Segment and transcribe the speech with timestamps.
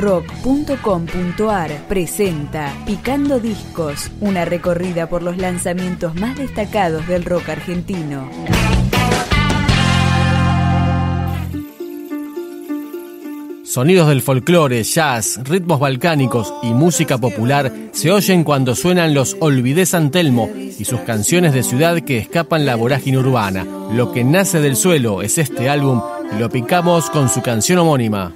[0.00, 8.28] rock.com.ar presenta Picando Discos, una recorrida por los lanzamientos más destacados del rock argentino.
[13.62, 19.86] Sonidos del folclore, jazz, ritmos balcánicos y música popular se oyen cuando suenan los Olvidé
[19.86, 23.64] San Telmo y sus canciones de ciudad que escapan la vorágine urbana.
[23.92, 26.02] Lo que nace del suelo es este álbum
[26.34, 28.32] y lo picamos con su canción homónima.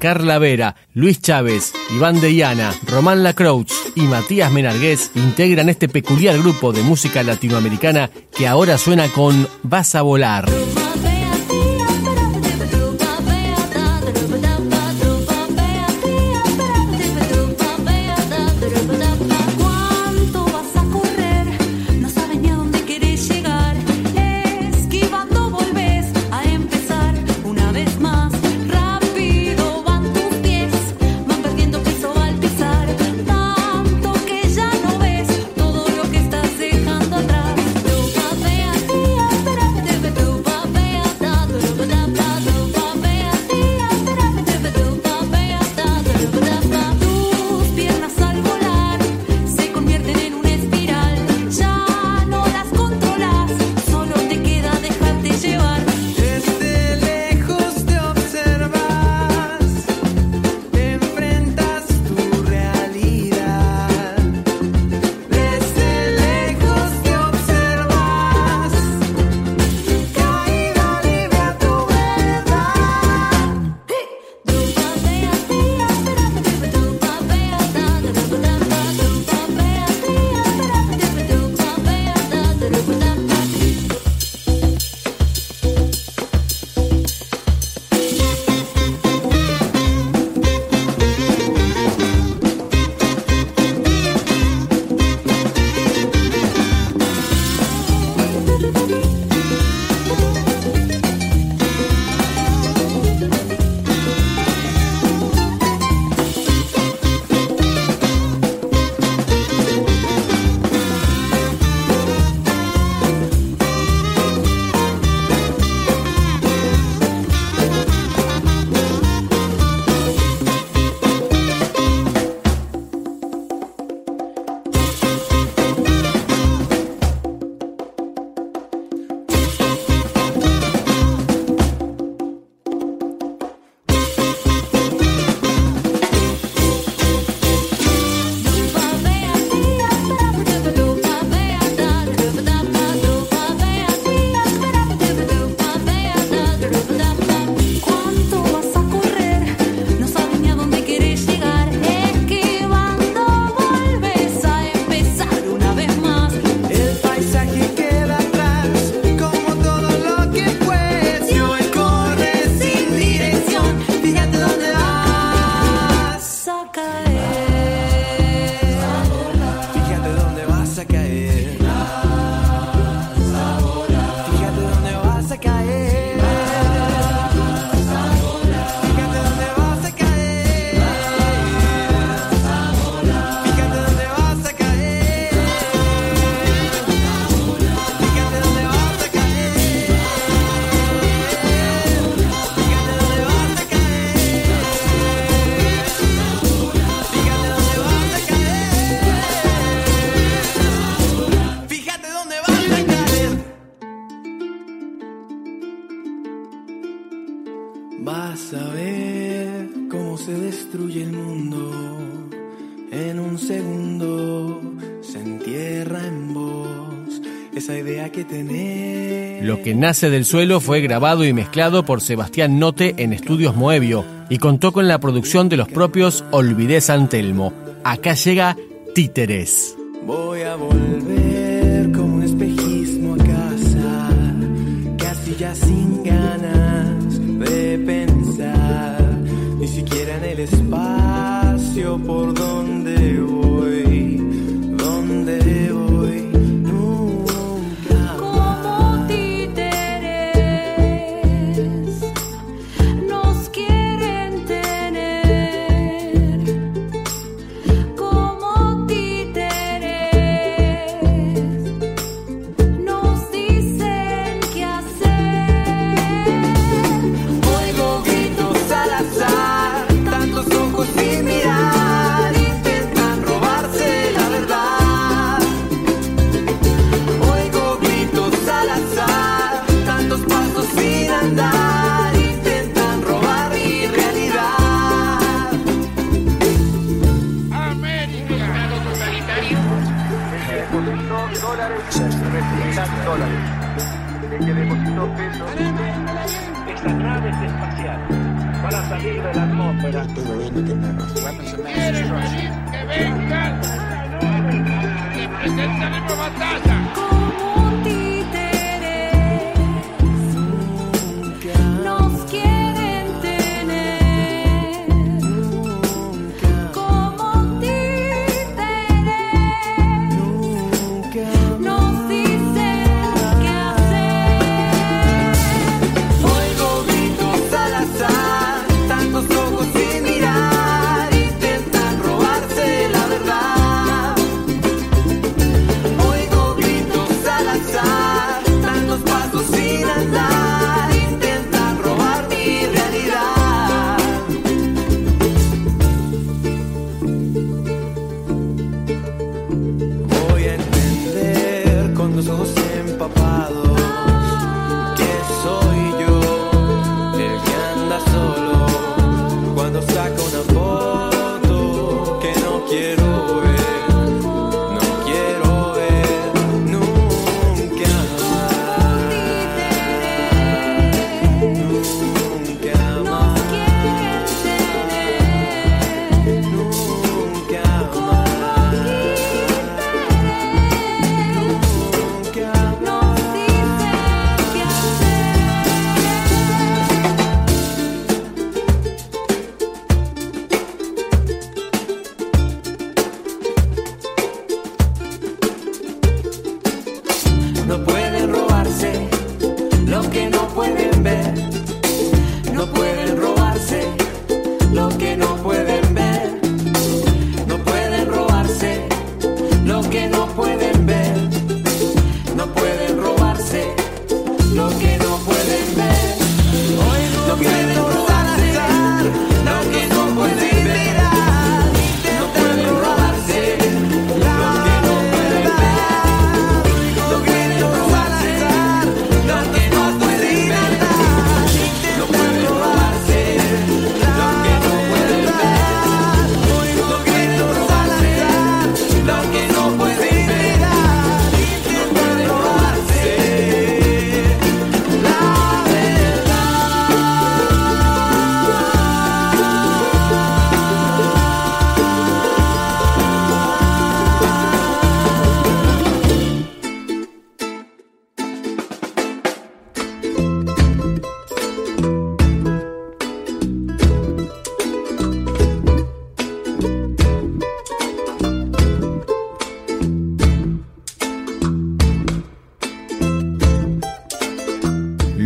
[0.00, 6.38] Carla Vera, Luis Chávez, Iván de Deyana, Román Lacroix y Matías Menargués integran este peculiar
[6.38, 10.48] grupo de música latinoamericana que ahora suena con Vas a volar.
[219.70, 224.38] Que nace del suelo fue grabado y mezclado por Sebastián Note en Estudios Moebio y
[224.38, 227.52] contó con la producción de los propios Olvidé San Telmo.
[227.84, 228.56] Acá llega
[228.96, 229.76] Títeres.
[230.04, 234.10] Voy a volver como un espejismo a casa,
[234.98, 239.18] casi ya sin ganas de pensar,
[239.60, 242.69] ni siquiera en el espacio por donde
[296.68, 298.08] Estas naves espaciales
[298.62, 300.06] van a salir de la atmósfera.
[300.06, 300.20] que
[302.86, 303.60] vengan,
[306.08, 306.79] que.
[352.20, 353.69] Los ojos empapados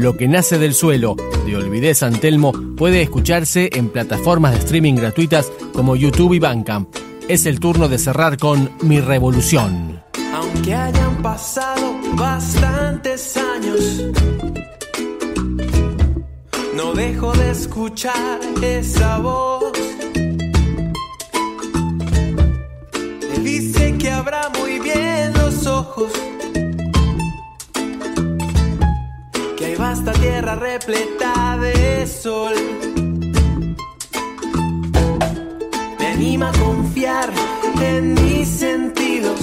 [0.05, 4.97] Lo que nace del suelo de Olvidé San Telmo puede escucharse en plataformas de streaming
[4.97, 6.95] gratuitas como YouTube y Bandcamp.
[7.27, 10.03] Es el turno de cerrar con Mi Revolución.
[10.35, 14.05] Aunque hayan pasado bastantes años,
[16.77, 19.73] no dejo de escuchar esa voz.
[23.43, 25.34] Dice que abra muy bien
[30.55, 32.55] repleta de sol.
[36.15, 37.31] anima a confiar
[37.81, 39.41] en mis sentidos,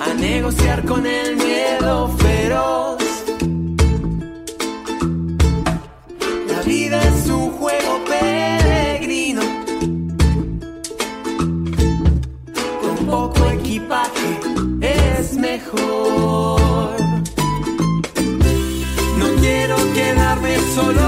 [0.00, 2.98] a negociar con el miedo feroz.
[6.48, 9.42] La vida es un juego peregrino,
[12.82, 14.40] con poco equipaje
[14.80, 16.37] es mejor.
[20.78, 21.07] Solo